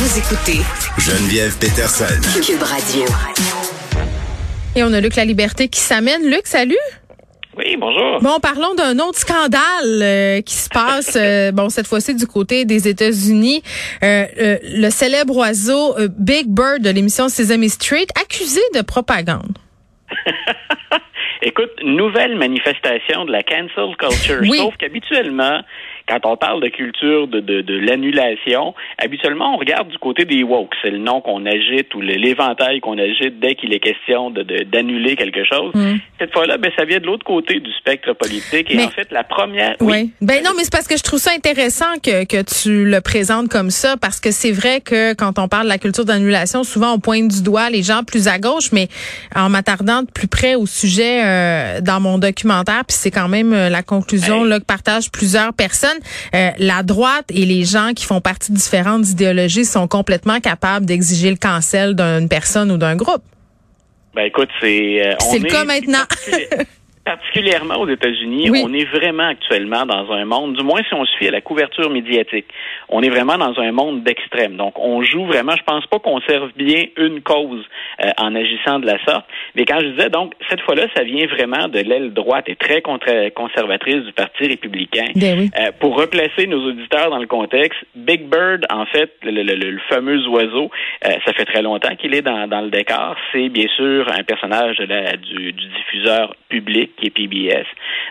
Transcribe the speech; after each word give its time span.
Vous 0.00 0.16
écoutez 0.16 0.60
Geneviève 0.96 1.58
Peterson. 1.58 2.04
Cube 2.40 2.62
Radio. 2.62 3.02
Et 4.76 4.84
on 4.84 4.92
a 4.92 5.00
Luc 5.00 5.16
La 5.16 5.24
Liberté 5.24 5.66
qui 5.66 5.80
s'amène. 5.80 6.22
Luc, 6.30 6.46
salut. 6.46 6.76
Oui, 7.56 7.76
bonjour. 7.76 8.20
Bon, 8.20 8.38
parlons 8.38 8.76
d'un 8.76 9.00
autre 9.00 9.18
scandale 9.18 9.58
euh, 9.84 10.40
qui 10.42 10.54
se 10.54 10.68
passe, 10.68 11.16
euh, 11.20 11.50
bon, 11.52 11.68
cette 11.68 11.88
fois-ci 11.88 12.14
du 12.14 12.28
côté 12.28 12.64
des 12.64 12.86
États-Unis. 12.86 13.64
Euh, 14.04 14.26
le 14.62 14.88
célèbre 14.90 15.36
oiseau 15.36 15.96
Big 16.16 16.46
Bird 16.46 16.80
de 16.80 16.90
l'émission 16.90 17.28
Sesame 17.28 17.66
Street, 17.66 18.06
accusé 18.22 18.60
de 18.76 18.82
propagande. 18.82 19.58
Écoute, 21.42 21.70
nouvelle 21.82 22.36
manifestation 22.36 23.24
de 23.24 23.32
la 23.32 23.42
cancel 23.42 23.96
culture. 23.98 24.54
Sauf 24.54 24.76
qu'habituellement, 24.76 25.60
quand 26.08 26.24
on 26.24 26.36
parle 26.36 26.62
de 26.62 26.68
culture 26.68 27.28
de, 27.28 27.40
de, 27.40 27.78
l'annulation, 27.78 28.74
habituellement, 28.96 29.54
on 29.54 29.58
regarde 29.58 29.88
du 29.88 29.98
côté 29.98 30.24
des 30.24 30.42
woke. 30.42 30.74
C'est 30.82 30.90
le 30.90 30.98
nom 30.98 31.20
qu'on 31.20 31.44
agite 31.46 31.94
ou 31.94 32.00
l'éventail 32.00 32.80
qu'on 32.80 32.98
agite 32.98 33.38
dès 33.38 33.54
qu'il 33.54 33.74
est 33.74 33.80
question 33.80 34.30
d'annuler 34.30 35.16
quelque 35.16 35.44
chose. 35.44 35.74
Mm. 35.74 35.96
Cette 36.18 36.32
fois-là, 36.32 36.58
ben, 36.58 36.70
ça 36.76 36.84
vient 36.84 36.98
de 36.98 37.06
l'autre 37.06 37.24
côté 37.24 37.60
du 37.60 37.72
spectre 37.72 38.12
politique. 38.14 38.70
Et 38.70 38.82
en 38.82 38.90
fait, 38.90 39.10
la 39.12 39.24
première... 39.24 39.76
Oui. 39.80 40.12
Ben 40.20 40.42
non, 40.44 40.50
mais 40.56 40.64
c'est 40.64 40.72
parce 40.72 40.88
que 40.88 40.96
je 40.96 41.02
trouve 41.02 41.20
ça 41.20 41.30
intéressant 41.32 41.98
que, 42.02 42.24
que 42.24 42.42
tu 42.42 42.84
le 42.84 43.00
présentes 43.00 43.48
comme 43.48 43.70
ça, 43.70 43.96
parce 43.96 44.18
que 44.18 44.30
c'est 44.30 44.50
vrai 44.50 44.80
que 44.80 45.14
quand 45.14 45.38
on 45.38 45.48
parle 45.48 45.64
de 45.64 45.68
la 45.68 45.78
culture 45.78 46.04
d'annulation, 46.04 46.64
souvent 46.64 46.92
on 46.94 46.98
pointe 46.98 47.28
du 47.28 47.42
doigt 47.42 47.70
les 47.70 47.82
gens 47.82 48.02
plus 48.04 48.28
à 48.28 48.38
gauche, 48.38 48.72
mais 48.72 48.88
en 49.34 49.48
m'attardant 49.48 50.02
de 50.02 50.10
plus 50.10 50.28
près 50.28 50.54
au 50.54 50.66
sujet 50.66 51.22
euh, 51.24 51.80
dans 51.80 52.00
mon 52.00 52.18
documentaire, 52.18 52.84
puis 52.86 52.96
c'est 52.98 53.10
quand 53.10 53.28
même 53.28 53.52
euh, 53.52 53.68
la 53.68 53.82
conclusion 53.82 54.44
là, 54.44 54.58
que 54.58 54.64
partagent 54.64 55.10
plusieurs 55.10 55.52
personnes, 55.52 55.98
euh, 56.34 56.50
la 56.58 56.82
droite 56.82 57.26
et 57.30 57.44
les 57.44 57.64
gens 57.64 57.92
qui 57.94 58.04
font 58.04 58.20
partie 58.20 58.52
de 58.52 58.56
différentes 58.56 59.08
idéologies 59.08 59.64
sont 59.64 59.88
complètement 59.88 60.40
capables 60.40 60.86
d'exiger 60.86 61.30
le 61.30 61.36
cancel 61.36 61.94
d'une 61.94 62.28
personne 62.28 62.70
ou 62.70 62.76
d'un 62.76 62.96
groupe. 62.96 63.22
Ben 64.14 64.24
écoute, 64.24 64.48
c'est 64.60 65.06
euh, 65.06 65.14
c'est 65.30 65.38
le 65.38 65.48
cas 65.48 65.64
maintenant. 65.64 66.04
particulièrement 67.08 67.76
aux 67.76 67.88
États-Unis, 67.88 68.50
on 68.62 68.72
est 68.74 68.84
vraiment 68.84 69.28
actuellement 69.28 69.86
dans 69.86 70.12
un 70.12 70.26
monde, 70.26 70.56
du 70.56 70.62
moins 70.62 70.80
si 70.86 70.92
on 70.92 71.06
suit 71.06 71.28
à 71.28 71.30
la 71.30 71.40
couverture 71.40 71.88
médiatique, 71.88 72.44
on 72.90 73.02
est 73.02 73.08
vraiment 73.08 73.38
dans 73.38 73.58
un 73.58 73.72
monde 73.72 74.02
d'extrême. 74.02 74.56
Donc, 74.56 74.78
on 74.78 75.02
joue 75.02 75.24
vraiment, 75.24 75.52
je 75.56 75.62
pense 75.62 75.86
pas 75.86 75.98
qu'on 76.00 76.20
serve 76.22 76.50
bien 76.54 76.84
une 76.98 77.22
cause 77.22 77.64
euh, 78.04 78.10
en 78.18 78.34
agissant 78.34 78.78
de 78.78 78.86
la 78.86 79.02
sorte. 79.04 79.24
Mais 79.54 79.64
quand 79.64 79.80
je 79.80 79.86
disais, 79.86 80.10
donc, 80.10 80.34
cette 80.50 80.60
fois-là, 80.60 80.86
ça 80.94 81.02
vient 81.02 81.26
vraiment 81.26 81.68
de 81.68 81.78
l'aile 81.80 82.12
droite 82.12 82.44
et 82.48 82.56
très 82.56 82.82
conservatrice 82.82 84.04
du 84.04 84.12
Parti 84.12 84.46
républicain. 84.46 85.06
Ben 85.16 85.48
euh, 85.58 85.72
pour 85.80 85.98
replacer 85.98 86.46
nos 86.46 86.62
auditeurs 86.68 87.08
dans 87.08 87.18
le 87.18 87.26
contexte, 87.26 87.80
Big 87.94 88.28
Bird, 88.28 88.66
en 88.70 88.84
fait, 88.84 89.12
le, 89.22 89.78
fameux 89.88 90.26
oiseau, 90.28 90.70
euh, 91.06 91.10
ça 91.24 91.32
fait 91.32 91.46
très 91.46 91.62
longtemps 91.62 91.94
qu'il 91.96 92.14
est 92.14 92.22
dans, 92.22 92.60
le 92.60 92.70
décor. 92.70 93.16
C'est 93.32 93.48
bien 93.48 93.68
sûr 93.76 94.06
un 94.12 94.24
personnage 94.24 94.76
de 94.76 94.84
la, 94.84 95.16
du 95.16 95.52
diffuseur 95.52 96.34
public 96.48 96.90
qui 96.98 97.06
est 97.06 97.10
PBS. 97.10 97.66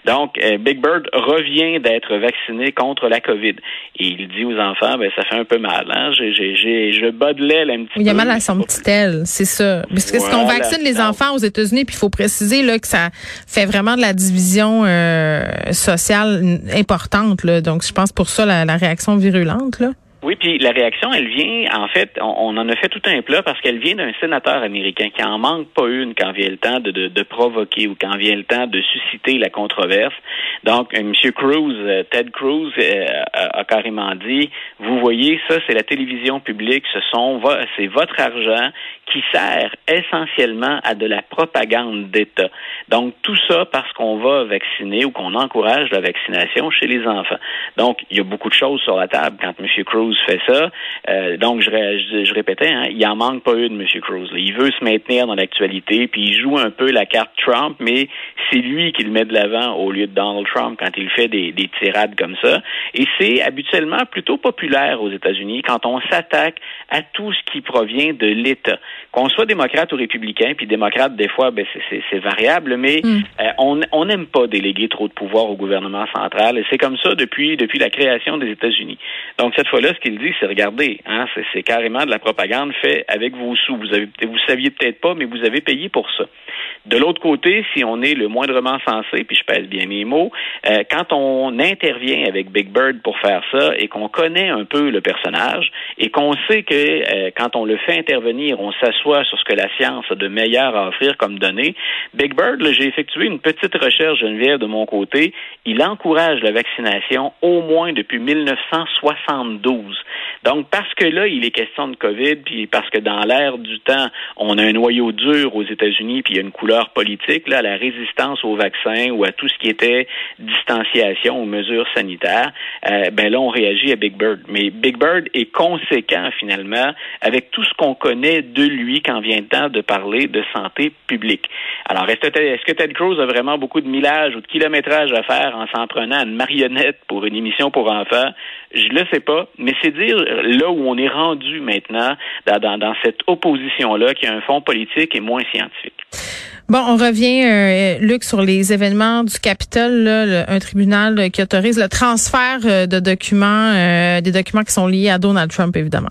Donc, 0.05 0.37
euh, 0.43 0.57
Big 0.57 0.81
Bird 0.81 1.09
revient 1.13 1.79
d'être 1.79 2.15
vacciné 2.17 2.71
contre 2.71 3.07
la 3.07 3.19
COVID. 3.19 3.55
Et 3.99 4.07
il 4.07 4.27
dit 4.27 4.45
aux 4.45 4.57
enfants, 4.57 4.97
ben 4.97 5.09
ça 5.15 5.23
fait 5.23 5.35
un 5.35 5.45
peu 5.45 5.57
mal. 5.57 5.87
Hein? 5.91 6.11
J'ai, 6.17 6.33
j'ai, 6.55 6.91
je 6.93 7.09
bats 7.09 7.33
de 7.33 7.43
l'aile 7.43 7.69
un 7.69 7.83
petit 7.83 7.93
peu. 7.95 7.99
Il 8.01 8.05
y 8.07 8.09
a 8.09 8.13
mal 8.13 8.29
à 8.29 8.39
son 8.39 8.59
petit 8.61 8.89
aile, 8.89 9.23
c'est 9.25 9.45
ça. 9.45 9.83
Parce 9.89 10.11
que 10.11 10.19
ce 10.19 10.29
qu'on 10.29 10.45
vaccine 10.45 10.83
les 10.83 10.99
enfants 10.99 11.33
aux 11.33 11.39
États-Unis, 11.39 11.85
puis 11.85 11.95
il 11.95 11.99
faut 11.99 12.09
préciser 12.09 12.63
là 12.63 12.79
que 12.79 12.87
ça 12.87 13.09
fait 13.47 13.65
vraiment 13.65 13.95
de 13.95 14.01
la 14.01 14.13
division 14.13 14.83
euh, 14.85 15.43
sociale 15.71 16.59
importante. 16.73 17.43
Là. 17.43 17.61
Donc, 17.61 17.83
je 17.83 17.91
pense 17.91 18.11
pour 18.11 18.29
ça 18.29 18.45
la, 18.45 18.65
la 18.65 18.77
réaction 18.77 19.15
virulente. 19.17 19.79
Là. 19.79 19.91
Oui, 20.27 20.35
puis 20.35 20.57
la 20.57 20.71
réaction, 20.71 21.13
elle 21.13 21.29
vient, 21.29 21.69
en 21.73 21.87
fait, 21.87 22.19
on, 22.19 22.57
en 22.57 22.67
a 22.67 22.75
fait 22.75 22.89
tout 22.89 23.01
un 23.05 23.21
plat 23.21 23.43
parce 23.43 23.61
qu'elle 23.61 23.79
vient 23.79 23.95
d'un 23.95 24.11
sénateur 24.19 24.61
américain 24.61 25.07
qui 25.15 25.23
en 25.23 25.37
manque 25.37 25.69
pas 25.69 25.87
une 25.87 26.15
quand 26.15 26.33
vient 26.33 26.49
le 26.49 26.57
temps 26.57 26.81
de, 26.81 26.91
de, 26.91 27.23
provoquer 27.23 27.87
ou 27.87 27.95
quand 27.95 28.17
vient 28.17 28.35
le 28.35 28.43
temps 28.43 28.67
de 28.67 28.81
susciter 28.81 29.37
la 29.37 29.49
controverse. 29.49 30.13
Donc, 30.65 30.93
euh, 30.93 30.99
M. 30.99 31.13
Cruz, 31.31 31.73
euh, 31.77 32.03
Ted 32.11 32.31
Cruz, 32.31 32.73
euh, 32.77 33.05
a, 33.31 33.63
carrément 33.63 34.15
dit, 34.15 34.49
vous 34.79 34.99
voyez, 34.99 35.39
ça, 35.47 35.59
c'est 35.65 35.73
la 35.73 35.83
télévision 35.83 36.41
publique, 36.41 36.83
ce 36.91 36.99
sont, 37.09 37.41
c'est 37.77 37.87
votre 37.87 38.19
argent 38.19 38.73
qui 39.11 39.23
sert 39.31 39.75
essentiellement 39.87 40.79
à 40.83 40.95
de 40.95 41.05
la 41.05 41.21
propagande 41.21 42.11
d'État. 42.11 42.49
Donc, 42.89 43.13
tout 43.21 43.37
ça 43.47 43.65
parce 43.65 43.91
qu'on 43.93 44.17
va 44.17 44.43
vacciner 44.43 45.05
ou 45.05 45.11
qu'on 45.11 45.33
encourage 45.33 45.89
la 45.91 46.01
vaccination 46.01 46.69
chez 46.71 46.87
les 46.87 47.05
enfants. 47.07 47.37
Donc, 47.77 47.99
il 48.09 48.17
y 48.17 48.19
a 48.19 48.23
beaucoup 48.23 48.49
de 48.49 48.53
choses 48.53 48.81
sur 48.81 48.97
la 48.97 49.07
table 49.07 49.37
quand 49.41 49.53
M. 49.59 49.83
Cruz 49.85 50.15
fait 50.25 50.39
ça. 50.47 50.71
Euh, 51.09 51.37
donc, 51.37 51.61
je, 51.61 51.69
je, 51.69 52.33
répétais, 52.33 52.69
hein, 52.69 52.85
il 52.89 53.05
en 53.07 53.15
manque 53.15 53.43
pas 53.43 53.53
une, 53.53 53.79
M. 53.79 53.87
Cruz. 54.01 54.29
Il 54.35 54.53
veut 54.53 54.71
se 54.71 54.83
maintenir 54.83 55.27
dans 55.27 55.35
l'actualité, 55.35 56.07
puis 56.07 56.29
il 56.29 56.41
joue 56.41 56.57
un 56.57 56.69
peu 56.69 56.91
la 56.91 57.05
carte 57.05 57.31
Trump, 57.37 57.77
mais 57.79 58.09
c'est 58.49 58.59
lui 58.59 58.91
qui 58.91 59.03
le 59.03 59.11
met 59.11 59.25
de 59.25 59.33
l'avant 59.33 59.75
au 59.75 59.91
lieu 59.91 60.07
de 60.07 60.13
Donald 60.13 60.47
Trump 60.53 60.77
quand 60.79 60.91
il 60.97 61.09
fait 61.09 61.27
des, 61.27 61.51
des 61.51 61.69
tirades 61.79 62.15
comme 62.17 62.35
ça. 62.41 62.61
Et 62.93 63.05
c'est 63.19 63.41
habituellement 63.41 64.05
plutôt 64.09 64.37
populaire 64.37 65.01
aux 65.01 65.11
États-Unis 65.11 65.61
quand 65.61 65.85
on 65.85 66.01
s'attaque 66.09 66.57
à 66.89 67.01
tout 67.01 67.31
ce 67.33 67.51
qui 67.51 67.61
provient 67.61 68.13
de 68.13 68.27
l'État. 68.27 68.79
Qu'on 69.11 69.29
soit 69.29 69.45
démocrate 69.45 69.91
ou 69.93 69.95
républicain, 69.95 70.53
puis 70.55 70.67
démocrate, 70.67 71.15
des 71.15 71.27
fois, 71.29 71.51
ben, 71.51 71.65
c'est 71.89 72.19
variable, 72.19 72.77
mais 72.77 73.01
mm. 73.03 73.23
euh, 73.41 73.81
on 73.91 74.05
n'aime 74.05 74.27
pas 74.27 74.47
déléguer 74.47 74.89
trop 74.89 75.07
de 75.07 75.13
pouvoir 75.13 75.49
au 75.49 75.55
gouvernement 75.55 76.05
central. 76.15 76.57
Et 76.57 76.65
c'est 76.69 76.77
comme 76.77 76.97
ça 76.97 77.15
depuis, 77.15 77.57
depuis 77.57 77.79
la 77.79 77.89
création 77.89 78.37
des 78.37 78.51
États-Unis. 78.51 78.97
Donc, 79.37 79.53
cette 79.55 79.67
fois-là, 79.67 79.93
ce 79.93 79.99
qu'il 79.99 80.17
dit, 80.19 80.33
c'est 80.39 80.45
regardez, 80.45 80.99
hein, 81.05 81.25
c'est 81.53 81.63
carrément 81.63 82.05
de 82.05 82.11
la 82.11 82.19
propagande 82.19 82.73
faite 82.81 83.05
avec 83.07 83.35
vos 83.35 83.55
sous. 83.55 83.77
Vous 83.77 83.93
avez, 83.93 84.07
vous 84.25 84.37
saviez 84.47 84.69
peut-être 84.71 84.99
pas, 84.99 85.13
mais 85.13 85.25
vous 85.25 85.43
avez 85.43 85.61
payé 85.61 85.89
pour 85.89 86.07
ça. 86.17 86.25
De 86.85 86.97
l'autre 86.97 87.21
côté, 87.21 87.65
si 87.73 87.83
on 87.83 88.01
est 88.01 88.13
le 88.13 88.27
moindrement 88.27 88.77
sensé, 88.87 89.23
puis 89.23 89.35
je 89.35 89.43
pèse 89.43 89.67
bien 89.67 89.85
mes 89.87 90.05
mots, 90.05 90.31
euh, 90.65 90.83
quand 90.89 91.11
on 91.11 91.59
intervient 91.59 92.25
avec 92.27 92.51
Big 92.51 92.69
Bird 92.69 93.01
pour 93.01 93.17
faire 93.19 93.41
ça 93.51 93.71
et 93.77 93.87
qu'on 93.87 94.07
connaît 94.07 94.49
un 94.49 94.63
peu 94.63 94.89
le 94.89 95.01
personnage 95.01 95.71
et 95.97 96.09
qu'on 96.09 96.33
sait 96.47 96.63
que 96.63 96.73
euh, 96.73 97.31
quand 97.35 97.55
on 97.55 97.65
le 97.65 97.77
fait 97.77 97.97
intervenir, 97.97 98.59
on 98.59 98.71
s'assoit 98.73 99.23
sur 99.25 99.37
ce 99.37 99.43
que 99.43 99.55
la 99.55 99.67
science 99.77 100.05
a 100.09 100.15
de 100.15 100.27
meilleur 100.27 100.75
à 100.75 100.87
offrir 100.87 101.17
comme 101.17 101.39
données. 101.39 101.75
Big 102.13 102.35
Bird, 102.35 102.63
j'ai 102.71 102.87
effectué 102.87 103.25
une 103.25 103.39
petite 103.39 103.75
recherche, 103.75 104.19
Geneviève, 104.19 104.59
de 104.59 104.65
mon 104.65 104.85
côté. 104.85 105.33
Il 105.65 105.83
encourage 105.83 106.41
la 106.41 106.51
vaccination 106.51 107.33
au 107.41 107.61
moins 107.61 107.91
depuis 107.93 108.19
1972. 108.19 109.97
Donc, 110.43 110.67
parce 110.69 110.93
que 110.93 111.05
là, 111.05 111.27
il 111.27 111.45
est 111.45 111.51
question 111.51 111.89
de 111.89 111.95
COVID, 111.95 112.37
puis 112.37 112.67
parce 112.67 112.89
que 112.89 112.99
dans 112.99 113.21
l'ère 113.21 113.57
du 113.57 113.79
temps, 113.79 114.07
on 114.37 114.57
a 114.57 114.63
un 114.63 114.71
noyau 114.71 115.11
dur 115.11 115.55
aux 115.55 115.63
États-Unis, 115.63 116.21
puis 116.21 116.35
il 116.35 116.37
y 116.37 116.39
a 116.39 116.43
une 116.43 116.51
couleur 116.51 116.66
politique, 116.93 117.47
là, 117.47 117.61
la 117.61 117.77
résistance 117.77 118.43
au 118.43 118.55
vaccin 118.55 119.11
ou 119.11 119.23
à 119.23 119.31
tout 119.31 119.47
ce 119.47 119.57
qui 119.57 119.69
était 119.69 120.07
distanciation 120.39 121.41
ou 121.41 121.45
mesures 121.45 121.87
sanitaires, 121.95 122.51
euh, 122.89 123.09
ben 123.11 123.31
là, 123.31 123.39
on 123.39 123.49
réagit 123.49 123.91
à 123.91 123.95
Big 123.95 124.15
Bird. 124.17 124.41
Mais 124.47 124.69
Big 124.69 124.97
Bird 124.97 125.29
est 125.33 125.51
conséquent, 125.51 126.29
finalement, 126.39 126.93
avec 127.21 127.51
tout 127.51 127.63
ce 127.63 127.73
qu'on 127.77 127.95
connaît 127.95 128.41
de 128.41 128.63
lui 128.63 129.01
quand 129.01 129.19
vient 129.21 129.37
le 129.37 129.47
temps 129.47 129.69
de 129.69 129.81
parler 129.81 130.27
de 130.27 130.43
santé 130.53 130.91
publique. 131.07 131.49
Alors, 131.89 132.07
est-ce 132.09 132.65
que 132.65 132.71
Ted 132.71 132.93
Cruz 132.93 133.19
a 133.21 133.25
vraiment 133.25 133.57
beaucoup 133.57 133.81
de 133.81 133.87
millage 133.87 134.35
ou 134.35 134.41
de 134.41 134.47
kilométrage 134.47 135.11
à 135.13 135.23
faire 135.23 135.55
en 135.55 135.67
s'en 135.67 135.87
prenant 135.87 136.19
à 136.19 136.23
une 136.23 136.35
marionnette 136.35 136.99
pour 137.07 137.25
une 137.25 137.35
émission 137.35 137.71
pour 137.71 137.89
enfants? 137.91 138.31
Je 138.73 138.89
le 138.89 139.05
sais 139.11 139.21
pas, 139.21 139.47
mais 139.57 139.73
c'est 139.81 139.91
dire 139.91 140.17
là 140.17 140.69
où 140.69 140.87
on 140.87 140.97
est 140.97 141.07
rendu 141.07 141.61
maintenant 141.61 142.15
dans, 142.45 142.77
dans, 142.77 142.93
cette 143.03 143.21
opposition-là 143.27 144.13
qui 144.13 144.27
a 144.27 144.33
un 144.33 144.41
fond 144.41 144.61
politique 144.61 145.15
et 145.15 145.19
moins 145.19 145.43
scientifique. 145.53 145.93
Bon, 146.69 146.79
on 146.79 146.97
revient, 146.97 147.45
euh, 147.45 147.97
Luc, 148.05 148.25
sur 148.25 148.41
les 148.41 148.73
événements 148.73 149.23
du 149.23 149.39
Capitole, 149.39 150.05
un 150.05 150.59
tribunal 150.59 151.31
qui 151.31 151.41
autorise 151.41 151.79
le 151.79 151.87
transfert 151.87 152.59
euh, 152.65 152.85
de 152.85 152.99
documents, 152.99 153.71
euh, 153.73 154.19
des 154.19 154.33
documents 154.33 154.63
qui 154.63 154.73
sont 154.73 154.85
liés 154.85 155.09
à 155.09 155.17
Donald 155.17 155.49
Trump, 155.49 155.77
évidemment. 155.77 156.09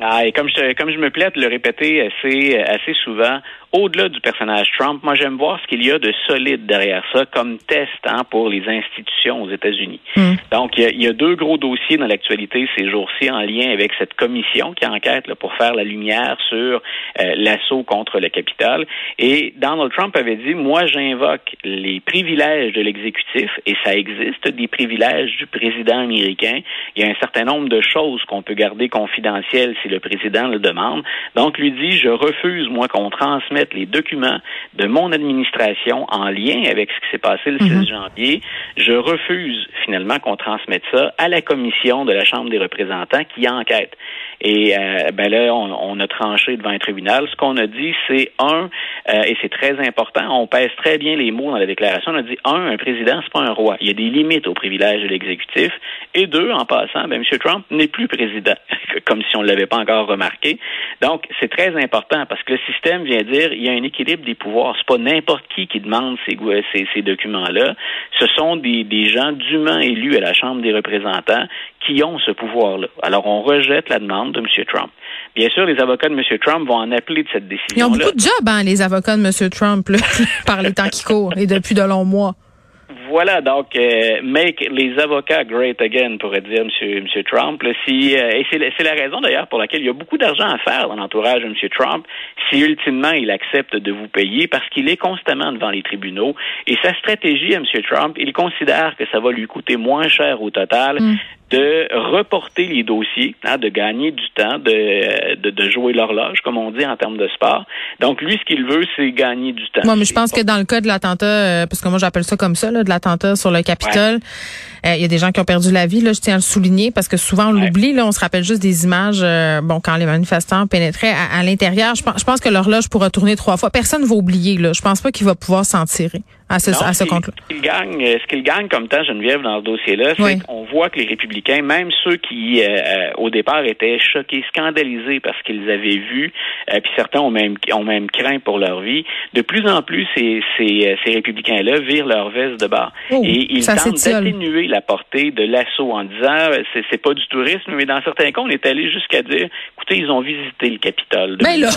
Ah, 0.00 0.26
et 0.26 0.32
comme 0.32 0.48
je, 0.48 0.74
comme 0.74 0.90
je 0.90 0.98
me 0.98 1.10
plais 1.10 1.30
de 1.30 1.40
le 1.40 1.46
répéter 1.46 2.02
assez 2.02 2.94
souvent, 3.04 3.38
au-delà 3.72 4.08
du 4.08 4.20
personnage 4.20 4.70
Trump, 4.78 5.02
moi 5.02 5.14
j'aime 5.14 5.36
voir 5.36 5.58
ce 5.60 5.66
qu'il 5.66 5.84
y 5.84 5.90
a 5.90 5.98
de 5.98 6.12
solide 6.28 6.66
derrière 6.66 7.02
ça 7.12 7.26
comme 7.26 7.58
test 7.58 7.90
hein, 8.04 8.22
pour 8.30 8.48
les 8.48 8.62
institutions 8.66 9.42
aux 9.42 9.50
États-Unis. 9.50 10.00
Hmm. 10.16 10.34
Donc 10.52 10.72
il 10.78 11.02
y, 11.02 11.06
a, 11.06 11.12
deux 11.12 11.34
gros 11.34 11.58
dossiers 11.58 11.96
dans 11.96 12.06
l'actualité 12.06 12.68
ces 12.76 12.88
jours-ci 12.88 13.30
en 13.30 13.40
lien 13.40 13.70
avec 13.72 13.92
cette 13.98 14.14
commission 14.14 14.72
qui 14.72 14.86
enquête 14.86 15.26
là, 15.26 15.34
pour 15.34 15.52
faire 15.54 15.74
la 15.74 15.84
lumière 15.84 16.36
sur 16.48 16.80
euh, 17.20 17.34
l'assaut 17.36 17.82
contre 17.82 18.20
le 18.20 18.28
Capitole. 18.28 18.86
Et 19.18 19.52
Donald 19.56 19.92
Trump 19.92 20.16
avait 20.16 20.36
dit 20.36 20.54
moi 20.54 20.86
j'invoque 20.86 21.56
les 21.64 22.00
privilèges 22.00 22.72
de 22.72 22.80
l'exécutif 22.80 23.50
et 23.66 23.74
ça 23.84 23.94
existe 23.94 24.48
des 24.48 24.68
privilèges 24.68 25.36
du 25.38 25.46
président 25.46 26.00
américain. 26.00 26.60
Il 26.94 27.02
y 27.02 27.06
a 27.06 27.10
un 27.10 27.18
certain 27.20 27.44
nombre 27.44 27.68
de 27.68 27.80
choses 27.80 28.22
qu'on 28.24 28.42
peut 28.42 28.54
garder 28.54 28.88
confidentielles 28.88 29.74
si 29.82 29.88
le 29.88 29.98
président 30.00 30.46
le 30.48 30.60
demande. 30.60 31.02
Donc 31.34 31.58
lui 31.58 31.72
dit 31.72 31.92
je 31.92 32.08
refuse 32.08 32.68
moi 32.68 32.88
qu'on 32.88 33.10
transmette 33.10 33.55
transmettre 33.56 33.76
les 33.76 33.86
documents 33.86 34.38
de 34.74 34.86
mon 34.86 35.12
administration 35.12 36.06
en 36.10 36.28
lien 36.28 36.64
avec 36.70 36.90
ce 36.90 37.00
qui 37.00 37.10
s'est 37.12 37.18
passé 37.18 37.50
le 37.50 37.58
6 37.58 37.64
mhm. 37.64 37.86
janvier, 37.86 38.40
je 38.76 38.92
refuse 38.92 39.66
finalement 39.84 40.18
qu'on 40.18 40.36
transmette 40.36 40.82
ça 40.92 41.14
à 41.18 41.28
la 41.28 41.40
commission 41.40 42.04
de 42.04 42.12
la 42.12 42.24
Chambre 42.24 42.50
des 42.50 42.58
représentants 42.58 43.24
qui 43.34 43.48
enquête. 43.48 43.96
Et 44.40 44.76
euh, 44.78 45.10
ben 45.14 45.30
là, 45.30 45.54
on, 45.54 45.98
a 45.98 46.08
tranché 46.08 46.56
devant 46.56 46.70
un 46.70 46.78
tribunal. 46.78 47.26
Ce 47.30 47.36
qu'on 47.36 47.56
a 47.56 47.66
dit, 47.66 47.94
c'est 48.06 48.32
un, 48.38 48.68
euh, 49.08 49.22
et 49.22 49.36
c'est 49.40 49.48
très 49.48 49.78
important, 49.86 50.42
on 50.42 50.46
pèse 50.46 50.70
très 50.76 50.98
bien 50.98 51.16
les 51.16 51.30
mots 51.30 51.50
dans 51.50 51.58
la 51.58 51.66
déclaration. 51.66 52.12
On 52.12 52.16
a 52.16 52.22
dit 52.22 52.36
un, 52.44 52.66
un 52.66 52.76
président, 52.76 53.20
c'est 53.22 53.32
pas 53.32 53.40
un 53.40 53.52
roi. 53.52 53.76
Il 53.80 53.86
y 53.86 53.90
a 53.90 53.94
des 53.94 54.10
limites 54.10 54.46
aux 54.46 54.54
privilèges 54.54 55.02
de 55.02 55.08
l'exécutif. 55.08 55.72
Et 56.14 56.26
deux, 56.26 56.50
en 56.50 56.64
passant, 56.66 57.08
ben, 57.08 57.22
M. 57.22 57.38
Trump 57.38 57.64
n'est 57.70 57.88
plus 57.88 58.08
président, 58.08 58.54
comme 59.06 59.22
si 59.22 59.36
on 59.36 59.42
ne 59.42 59.48
l'avait 59.48 59.66
pas 59.66 59.78
encore 59.78 60.06
remarqué. 60.06 60.58
Donc, 61.00 61.26
c'est 61.40 61.50
très 61.50 61.74
important 61.82 62.26
parce 62.26 62.42
que 62.42 62.52
le 62.52 62.58
système 62.70 63.04
vient 63.04 63.22
dire 63.22 63.45
il 63.52 63.62
y 63.62 63.68
a 63.68 63.72
un 63.72 63.82
équilibre 63.82 64.24
des 64.24 64.34
pouvoirs. 64.34 64.74
C'est 64.78 64.86
pas 64.86 64.98
n'importe 64.98 65.44
qui 65.54 65.66
qui 65.66 65.80
demande 65.80 66.16
ces, 66.26 66.38
ces, 66.72 66.86
ces 66.94 67.02
documents-là. 67.02 67.74
Ce 68.18 68.26
sont 68.28 68.56
des, 68.56 68.84
des 68.84 69.06
gens 69.06 69.32
dûment 69.32 69.78
élus 69.78 70.16
à 70.16 70.20
la 70.20 70.32
Chambre 70.32 70.62
des 70.62 70.72
représentants 70.72 71.46
qui 71.86 72.02
ont 72.02 72.18
ce 72.18 72.30
pouvoir-là. 72.32 72.88
Alors, 73.02 73.26
on 73.26 73.42
rejette 73.42 73.88
la 73.88 73.98
demande 73.98 74.32
de 74.32 74.40
M. 74.40 74.46
Trump. 74.66 74.90
Bien 75.34 75.48
sûr, 75.50 75.66
les 75.66 75.78
avocats 75.80 76.08
de 76.08 76.14
M. 76.14 76.22
Trump 76.40 76.66
vont 76.68 76.76
en 76.76 76.92
appeler 76.92 77.22
de 77.22 77.28
cette 77.32 77.48
décision. 77.48 77.76
-là. 77.76 77.78
Ils 77.78 77.84
ont 77.84 77.90
beaucoup 77.90 78.14
de 78.14 78.20
jobs, 78.20 78.48
hein, 78.48 78.62
les 78.64 78.82
avocats 78.82 79.16
de 79.16 79.24
M. 79.24 79.50
Trump, 79.50 79.86
par 80.46 80.62
les 80.62 80.72
temps 80.72 80.88
qui 80.88 81.04
courent 81.04 81.36
et 81.36 81.46
depuis 81.46 81.74
de 81.74 81.82
longs 81.82 82.04
mois. 82.04 82.34
Voilà, 83.16 83.40
donc 83.40 83.74
euh, 83.76 84.20
make 84.22 84.60
les 84.70 84.98
avocats 84.98 85.42
great 85.44 85.80
again, 85.80 86.18
pourrait 86.18 86.42
dire 86.42 86.60
M. 86.60 87.02
Monsieur 87.02 87.24
Trump. 87.24 87.62
si, 87.86 88.14
euh, 88.14 88.28
et 88.28 88.44
c'est 88.50 88.84
la 88.84 88.92
raison 88.92 89.22
d'ailleurs 89.22 89.46
pour 89.46 89.58
laquelle 89.58 89.80
il 89.80 89.86
y 89.86 89.88
a 89.88 89.94
beaucoup 89.94 90.18
d'argent 90.18 90.44
à 90.44 90.58
faire 90.58 90.86
dans 90.88 90.96
l'entourage 90.96 91.40
de 91.40 91.46
M. 91.46 91.54
Trump 91.74 92.06
si 92.50 92.60
ultimement 92.60 93.12
il 93.12 93.30
accepte 93.30 93.74
de 93.74 93.90
vous 93.90 94.08
payer 94.08 94.48
parce 94.48 94.68
qu'il 94.68 94.90
est 94.90 94.98
constamment 94.98 95.50
devant 95.50 95.70
les 95.70 95.82
tribunaux. 95.82 96.34
Et 96.66 96.76
sa 96.82 96.92
stratégie 96.92 97.54
à 97.54 97.56
M. 97.56 97.64
Trump, 97.90 98.18
il 98.18 98.34
considère 98.34 98.94
que 98.98 99.04
ça 99.10 99.18
va 99.18 99.32
lui 99.32 99.46
coûter 99.46 99.78
moins 99.78 100.08
cher 100.08 100.42
au 100.42 100.50
total 100.50 101.00
mm 101.00 101.16
de 101.50 101.86
reporter 102.12 102.66
les 102.66 102.82
dossiers, 102.82 103.36
hein, 103.44 103.56
de 103.56 103.68
gagner 103.68 104.10
du 104.10 104.24
temps, 104.34 104.58
de, 104.58 105.36
de, 105.36 105.50
de 105.50 105.70
jouer 105.70 105.92
l'horloge, 105.92 106.40
comme 106.42 106.58
on 106.58 106.72
dit 106.72 106.84
en 106.84 106.96
termes 106.96 107.16
de 107.16 107.28
sport. 107.28 107.64
Donc, 108.00 108.20
lui, 108.20 108.36
ce 108.36 108.44
qu'il 108.44 108.64
veut, 108.64 108.84
c'est 108.96 109.12
gagner 109.12 109.52
du 109.52 109.62
temps. 109.70 109.82
Moi, 109.84 109.94
mais 109.94 110.04
je 110.04 110.12
pense 110.12 110.32
que 110.32 110.40
dans 110.42 110.56
le 110.56 110.64
cas 110.64 110.80
de 110.80 110.88
l'attentat, 110.88 111.26
euh, 111.26 111.66
parce 111.66 111.80
que 111.80 111.88
moi, 111.88 111.98
j'appelle 111.98 112.24
ça 112.24 112.36
comme 112.36 112.56
ça, 112.56 112.72
là, 112.72 112.82
de 112.82 112.88
l'attentat 112.88 113.36
sur 113.36 113.52
le 113.52 113.62
Capitole, 113.62 114.18
euh, 114.84 114.94
il 114.96 115.02
y 115.02 115.04
a 115.04 115.08
des 115.08 115.18
gens 115.18 115.30
qui 115.30 115.38
ont 115.38 115.44
perdu 115.44 115.70
la 115.70 115.86
vie, 115.86 116.00
là, 116.00 116.12
je 116.12 116.20
tiens 116.20 116.34
à 116.34 116.38
le 116.38 116.42
souligner, 116.42 116.90
parce 116.90 117.06
que 117.06 117.16
souvent, 117.16 117.48
on 117.48 117.52
l'oublie, 117.52 117.92
là, 117.92 118.04
on 118.06 118.12
se 118.12 118.18
rappelle 118.18 118.42
juste 118.42 118.60
des 118.60 118.84
images, 118.84 119.20
euh, 119.22 119.60
bon, 119.60 119.80
quand 119.80 119.96
les 119.96 120.06
manifestants 120.06 120.66
pénétraient 120.66 121.14
à, 121.32 121.44
l'intérieur. 121.44 121.94
Je 121.94 122.02
pense, 122.02 122.18
je 122.18 122.24
pense 122.24 122.40
que 122.40 122.48
l'horloge 122.48 122.88
pourra 122.88 123.10
tourner 123.10 123.36
trois 123.36 123.56
fois. 123.56 123.70
Personne 123.70 124.02
ne 124.02 124.06
va 124.06 124.16
oublier, 124.16 124.58
là. 124.58 124.72
Je 124.72 124.82
pense 124.82 125.00
pas 125.00 125.12
qu'il 125.12 125.26
va 125.26 125.36
pouvoir 125.36 125.64
s'en 125.64 125.84
tirer 125.84 126.22
à 126.48 126.60
ce, 126.60 126.70
à 126.70 126.92
ce 126.92 127.04
compte-là. 127.04 127.32
Ce 127.48 127.54
qu'il 127.54 127.60
gagne, 127.60 128.06
ce 128.06 128.26
qu'il 128.28 128.42
gagne 128.44 128.68
comme 128.68 128.86
temps, 128.86 129.02
Geneviève, 129.02 129.42
dans 129.42 129.58
ce 129.58 129.64
dossier-là, 129.64 130.14
c'est 130.16 130.42
qu'on 130.44 130.64
voit 130.64 130.90
que 130.90 130.98
les 131.00 131.06
républicains, 131.06 131.62
même 131.62 131.90
ceux 132.04 132.16
qui, 132.16 132.62
euh, 132.62 132.68
euh, 132.68 133.10
au 133.18 133.30
départ, 133.30 133.64
étaient 133.64 133.98
choqués, 133.98 134.44
scandalisés 134.48 135.18
parce 135.20 135.40
qu'ils 135.42 135.68
avaient 135.68 135.98
vu, 135.98 136.32
euh, 136.72 136.80
puis 136.80 136.92
certains 136.94 137.20
ont 137.20 137.30
même, 137.30 137.56
ont 137.72 137.82
même 137.82 138.08
craint 138.08 138.38
pour 138.38 138.58
leur 138.58 138.80
vie, 138.80 139.04
de 139.34 139.42
plus 139.42 139.66
en 139.68 139.82
plus, 139.82 140.06
ces, 140.16 140.40
ces, 140.56 140.96
ces 141.04 141.14
républicains-là 141.14 141.80
virent 141.80 142.06
leur 142.06 142.30
veste 142.30 142.60
de 142.60 142.68
bas. 142.68 142.92
Oh, 143.10 143.22
et 143.24 143.46
ils 143.50 143.66
tentent 143.66 144.04
d'atténuer 144.04 144.68
la 144.68 144.80
portée 144.80 145.32
de 145.32 145.42
l'assaut 145.42 145.92
en 145.92 146.04
disant, 146.04 146.50
c'est, 146.72 146.84
c'est 146.90 147.02
pas 147.02 147.14
du 147.14 147.26
tourisme, 147.26 147.72
mais 147.74 147.86
dans 147.86 148.00
certains 148.02 148.30
cas, 148.30 148.40
on 148.42 148.48
est 148.48 148.64
allé 148.66 148.88
jusqu'à 148.90 149.22
dire, 149.22 149.48
écoutez, 149.76 149.98
ils 149.98 150.10
ont 150.10 150.20
visité 150.20 150.70
le 150.70 150.78
Capitole. 150.78 151.38
Ben 151.38 151.60
là, 151.60 151.70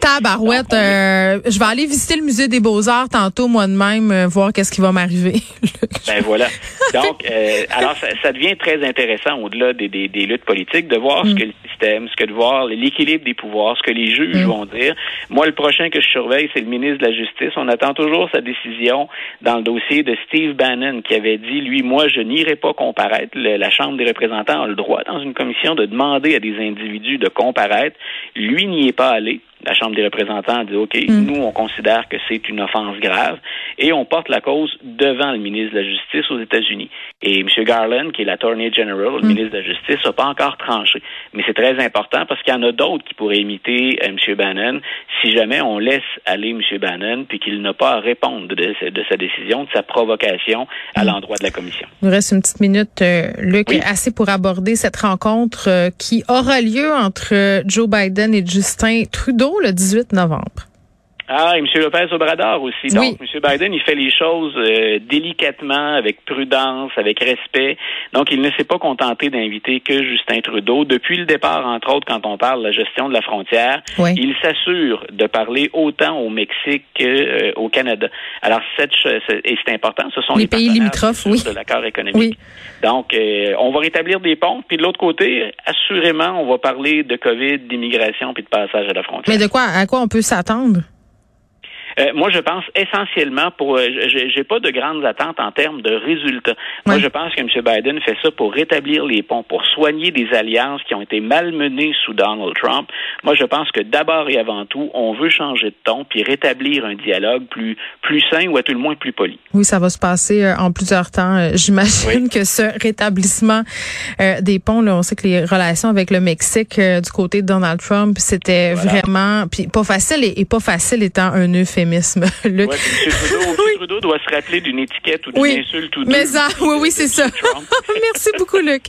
tabarouette, 0.00 0.70
je 0.70 1.58
vais 1.58 1.64
aller 1.64 1.86
visiter 1.86 2.16
le 2.16 2.22
musée 2.24 2.46
des 2.46 2.60
Beaux-Arts 2.60 3.08
tantôt, 3.08 3.48
moi 3.48 3.66
de 3.72 3.76
même, 3.76 4.26
voir 4.26 4.52
qu'est-ce 4.52 4.70
qui 4.70 4.80
va 4.80 4.92
m'arriver. 4.92 5.34
ben 6.06 6.22
voilà. 6.22 6.46
Donc, 6.92 7.24
alors, 7.70 7.96
ça, 7.96 8.08
ça 8.22 8.32
devient 8.32 8.56
très 8.56 8.84
intéressant 8.86 9.38
au-delà 9.38 9.72
des, 9.72 9.88
des, 9.88 10.08
des, 10.08 10.26
luttes 10.26 10.44
politiques, 10.44 10.88
de 10.88 10.96
voir 10.96 11.26
ce 11.26 11.32
mm. 11.32 11.38
que 11.38 11.44
le 11.44 11.52
système, 11.68 12.08
ce 12.08 12.16
que 12.16 12.24
de 12.24 12.32
voir 12.32 12.66
l'équilibre 12.66 13.24
des 13.24 13.34
pouvoirs, 13.34 13.76
ce 13.76 13.82
que 13.82 13.92
les 13.92 14.14
juges 14.14 14.36
mm. 14.36 14.46
vont 14.46 14.66
dire. 14.66 14.94
Moi, 15.30 15.46
le 15.46 15.52
prochain 15.52 15.90
que 15.90 16.00
je 16.00 16.08
surveille, 16.08 16.50
c'est 16.54 16.60
le 16.60 16.66
ministre 16.66 16.98
de 16.98 17.06
la 17.06 17.12
Justice. 17.12 17.52
On 17.56 17.68
attend 17.68 17.94
toujours 17.94 18.28
sa 18.32 18.40
décision 18.40 19.08
dans 19.40 19.56
le 19.56 19.62
dossier 19.62 20.02
de 20.02 20.16
Steve 20.26 20.54
Bannon 20.54 21.02
qui 21.02 21.14
avait 21.14 21.38
dit, 21.38 21.60
lui, 21.60 21.82
moi, 21.82 22.08
je 22.08 22.20
n'irai 22.20 22.56
pas 22.56 22.74
comparaître. 22.74 23.30
la 23.34 23.70
Chambre 23.70 23.96
des 23.96 24.04
représentants 24.04 24.62
a 24.62 24.66
le 24.66 24.74
droit, 24.74 25.02
dans 25.04 25.20
une 25.20 25.34
commission, 25.34 25.74
de 25.74 25.86
demander 25.86 26.34
à 26.34 26.40
des 26.40 26.56
individus 26.58 27.18
de 27.18 27.28
comparaître. 27.28 27.96
Lui 28.36 28.66
n'y 28.66 28.88
est 28.88 28.96
pas 28.96 29.10
allé 29.10 29.40
la 29.64 29.74
Chambre 29.74 29.94
des 29.94 30.04
représentants 30.04 30.60
a 30.60 30.64
dit 30.64 30.76
OK, 30.76 30.94
mm. 30.94 31.24
nous, 31.24 31.42
on 31.42 31.52
considère 31.52 32.08
que 32.08 32.16
c'est 32.28 32.48
une 32.48 32.60
offense 32.60 32.98
grave 32.98 33.38
et 33.78 33.92
on 33.92 34.04
porte 34.04 34.28
la 34.28 34.40
cause 34.40 34.76
devant 34.82 35.32
le 35.32 35.38
ministre 35.38 35.74
de 35.74 35.80
la 35.80 35.88
Justice 35.88 36.30
aux 36.30 36.40
États-Unis. 36.40 36.90
Et 37.22 37.40
M. 37.40 37.48
Garland, 37.64 38.10
qui 38.10 38.22
est 38.22 38.24
l'Attorney 38.24 38.72
General, 38.72 39.14
le 39.14 39.22
mm. 39.22 39.28
ministre 39.28 39.50
de 39.50 39.58
la 39.58 39.64
Justice, 39.64 40.04
n'a 40.04 40.12
pas 40.12 40.26
encore 40.26 40.56
tranché. 40.56 41.02
Mais 41.32 41.42
c'est 41.46 41.54
très 41.54 41.78
important 41.82 42.26
parce 42.26 42.42
qu'il 42.42 42.52
y 42.52 42.56
en 42.56 42.62
a 42.62 42.72
d'autres 42.72 43.04
qui 43.04 43.14
pourraient 43.14 43.38
imiter 43.38 43.98
euh, 44.02 44.08
M. 44.08 44.34
Bannon 44.36 44.80
si 45.22 45.32
jamais 45.32 45.60
on 45.60 45.78
laisse 45.78 46.00
aller 46.26 46.50
M. 46.50 46.60
Bannon 46.80 47.24
puis 47.28 47.38
qu'il 47.38 47.62
n'a 47.62 47.74
pas 47.74 47.92
à 47.92 48.00
répondre 48.00 48.48
de, 48.48 48.74
sa 49.08 49.16
décision, 49.16 49.64
de 49.64 49.68
sa 49.72 49.82
provocation 49.82 50.66
à 50.94 51.04
mm. 51.04 51.06
l'endroit 51.06 51.36
de 51.36 51.44
la 51.44 51.50
commission. 51.50 51.86
Il 52.02 52.06
nous 52.06 52.10
reste 52.10 52.32
une 52.32 52.40
petite 52.40 52.60
minute, 52.60 53.02
euh, 53.02 53.28
Luc, 53.38 53.72
assez 53.84 54.12
pour 54.12 54.28
aborder 54.28 54.76
cette 54.76 54.96
rencontre 54.96 55.68
euh, 55.68 55.90
qui 55.98 56.24
aura 56.28 56.60
lieu 56.60 56.92
entre 56.92 57.62
Joe 57.66 57.88
Biden 57.88 58.34
et 58.34 58.44
Justin 58.44 59.04
Trudeau 59.10 59.58
le 59.62 59.72
18 59.72 60.12
novembre. 60.12 60.71
Ah, 61.34 61.56
et 61.56 61.60
M. 61.60 61.66
Lopez 61.76 62.12
Obrador 62.12 62.62
aussi. 62.62 62.94
Donc, 62.94 63.16
M. 63.20 63.40
Biden, 63.42 63.72
il 63.72 63.80
fait 63.80 63.94
les 63.94 64.10
choses 64.10 64.54
euh, 64.56 64.98
délicatement, 65.00 65.94
avec 65.94 66.24
prudence, 66.26 66.90
avec 66.96 67.20
respect. 67.20 67.78
Donc, 68.12 68.30
il 68.30 68.42
ne 68.42 68.50
s'est 68.50 68.64
pas 68.64 68.78
contenté 68.78 69.30
d'inviter 69.30 69.80
que 69.80 70.02
Justin 70.04 70.40
Trudeau. 70.42 70.84
Depuis 70.84 71.16
le 71.16 71.24
départ, 71.24 71.66
entre 71.66 71.94
autres, 71.94 72.06
quand 72.06 72.26
on 72.26 72.36
parle 72.36 72.60
de 72.60 72.66
la 72.66 72.72
gestion 72.72 73.08
de 73.08 73.14
la 73.14 73.22
frontière, 73.22 73.82
il 73.98 74.34
s'assure 74.42 75.06
de 75.10 75.26
parler 75.26 75.70
autant 75.72 76.18
au 76.18 76.28
Mexique 76.28 76.84
qu'au 76.96 77.68
Canada. 77.70 78.08
Alors, 78.42 78.60
cette, 78.76 78.92
et 79.06 79.56
c'est 79.64 79.72
important, 79.72 80.04
ce 80.14 80.20
sont 80.22 80.36
les, 80.36 80.46
pays 80.46 80.68
limitrophes, 80.68 81.24
oui. 81.26 81.42
de 81.42 81.54
l'accord 81.54 81.84
économique. 81.84 82.38
Donc, 82.82 83.14
euh, 83.14 83.54
on 83.58 83.72
va 83.72 83.80
rétablir 83.80 84.20
des 84.20 84.36
ponts. 84.36 84.62
Puis 84.66 84.76
de 84.76 84.82
l'autre 84.82 84.98
côté, 84.98 85.52
assurément, 85.64 86.42
on 86.42 86.50
va 86.50 86.58
parler 86.58 87.04
de 87.04 87.16
COVID, 87.16 87.60
d'immigration 87.70 88.34
puis 88.34 88.42
de 88.42 88.48
passage 88.48 88.86
à 88.88 88.92
la 88.92 89.02
frontière. 89.02 89.34
Mais 89.34 89.42
de 89.42 89.48
quoi, 89.48 89.62
à 89.62 89.86
quoi 89.86 90.00
on 90.00 90.08
peut 90.08 90.22
s'attendre? 90.22 90.80
Euh, 91.98 92.12
moi, 92.14 92.30
je 92.30 92.38
pense 92.38 92.64
essentiellement 92.74 93.50
pour. 93.56 93.76
Euh, 93.76 93.86
j'ai 94.08 94.44
pas 94.44 94.60
de 94.60 94.70
grandes 94.70 95.04
attentes 95.04 95.38
en 95.38 95.52
termes 95.52 95.82
de 95.82 95.94
résultats. 95.94 96.54
Moi, 96.86 96.98
je 96.98 97.06
pense 97.06 97.34
que 97.34 97.40
M. 97.40 97.48
Biden 97.48 98.00
fait 98.00 98.16
ça 98.22 98.30
pour 98.30 98.52
rétablir 98.52 99.04
les 99.04 99.22
ponts, 99.22 99.42
pour 99.42 99.64
soigner 99.66 100.10
des 100.10 100.28
alliances 100.32 100.82
qui 100.84 100.94
ont 100.94 101.02
été 101.02 101.20
malmenées 101.20 101.92
sous 102.04 102.14
Donald 102.14 102.54
Trump. 102.60 102.88
Moi, 103.22 103.34
je 103.34 103.44
pense 103.44 103.70
que 103.72 103.80
d'abord 103.80 104.28
et 104.28 104.38
avant 104.38 104.64
tout, 104.66 104.90
on 104.94 105.14
veut 105.14 105.28
changer 105.28 105.70
de 105.70 105.74
ton 105.84 106.04
puis 106.04 106.22
rétablir 106.22 106.84
un 106.84 106.94
dialogue 106.94 107.44
plus 107.50 107.76
plus 108.02 108.22
sain 108.30 108.46
ou 108.48 108.56
à 108.56 108.62
tout 108.62 108.72
le 108.72 108.78
moins 108.78 108.94
plus 108.94 109.12
poli. 109.12 109.38
Oui, 109.54 109.64
ça 109.64 109.78
va 109.78 109.90
se 109.90 109.98
passer 109.98 110.44
euh, 110.44 110.56
en 110.56 110.72
plusieurs 110.72 111.10
temps. 111.10 111.50
J'imagine 111.54 112.28
que 112.28 112.44
ce 112.44 112.62
rétablissement 112.82 113.62
des 114.40 114.58
ponts, 114.58 114.82
là, 114.82 114.96
on 114.96 115.02
sait 115.02 115.16
que 115.16 115.26
les 115.26 115.44
relations 115.44 115.88
avec 115.88 116.10
le 116.10 116.20
Mexique 116.20 116.78
du 116.78 117.10
côté 117.12 117.42
de 117.42 117.46
Donald 117.46 117.80
Trump, 117.80 118.16
c'était 118.18 118.74
vraiment 118.74 119.46
puis 119.50 119.66
pas 119.66 119.84
facile 119.84 120.24
et, 120.24 120.44
pas 120.44 120.60
facile 120.60 121.02
étant 121.02 121.32
un 121.32 121.52
euphémisme 121.54 121.81
euphémisme. 121.82 122.24
Le... 122.44 122.66
Ouais, 122.66 122.76
M. 122.76 123.12
Trudeau, 123.12 123.54
oui. 123.66 123.76
Trudeau 123.76 124.00
doit 124.00 124.18
se 124.18 124.34
rappeler 124.34 124.60
d'une 124.60 124.78
étiquette 124.78 125.26
ou 125.26 125.32
d'une 125.32 125.42
oui. 125.42 125.64
insulte 125.66 125.96
ou 125.96 126.04
Mais 126.06 126.26
ça, 126.26 126.48
oui, 126.60 126.76
oui, 126.80 126.90
c'est 126.90 127.08
ça. 127.08 127.26
Merci 128.02 128.30
beaucoup, 128.38 128.58
Luc. 128.58 128.84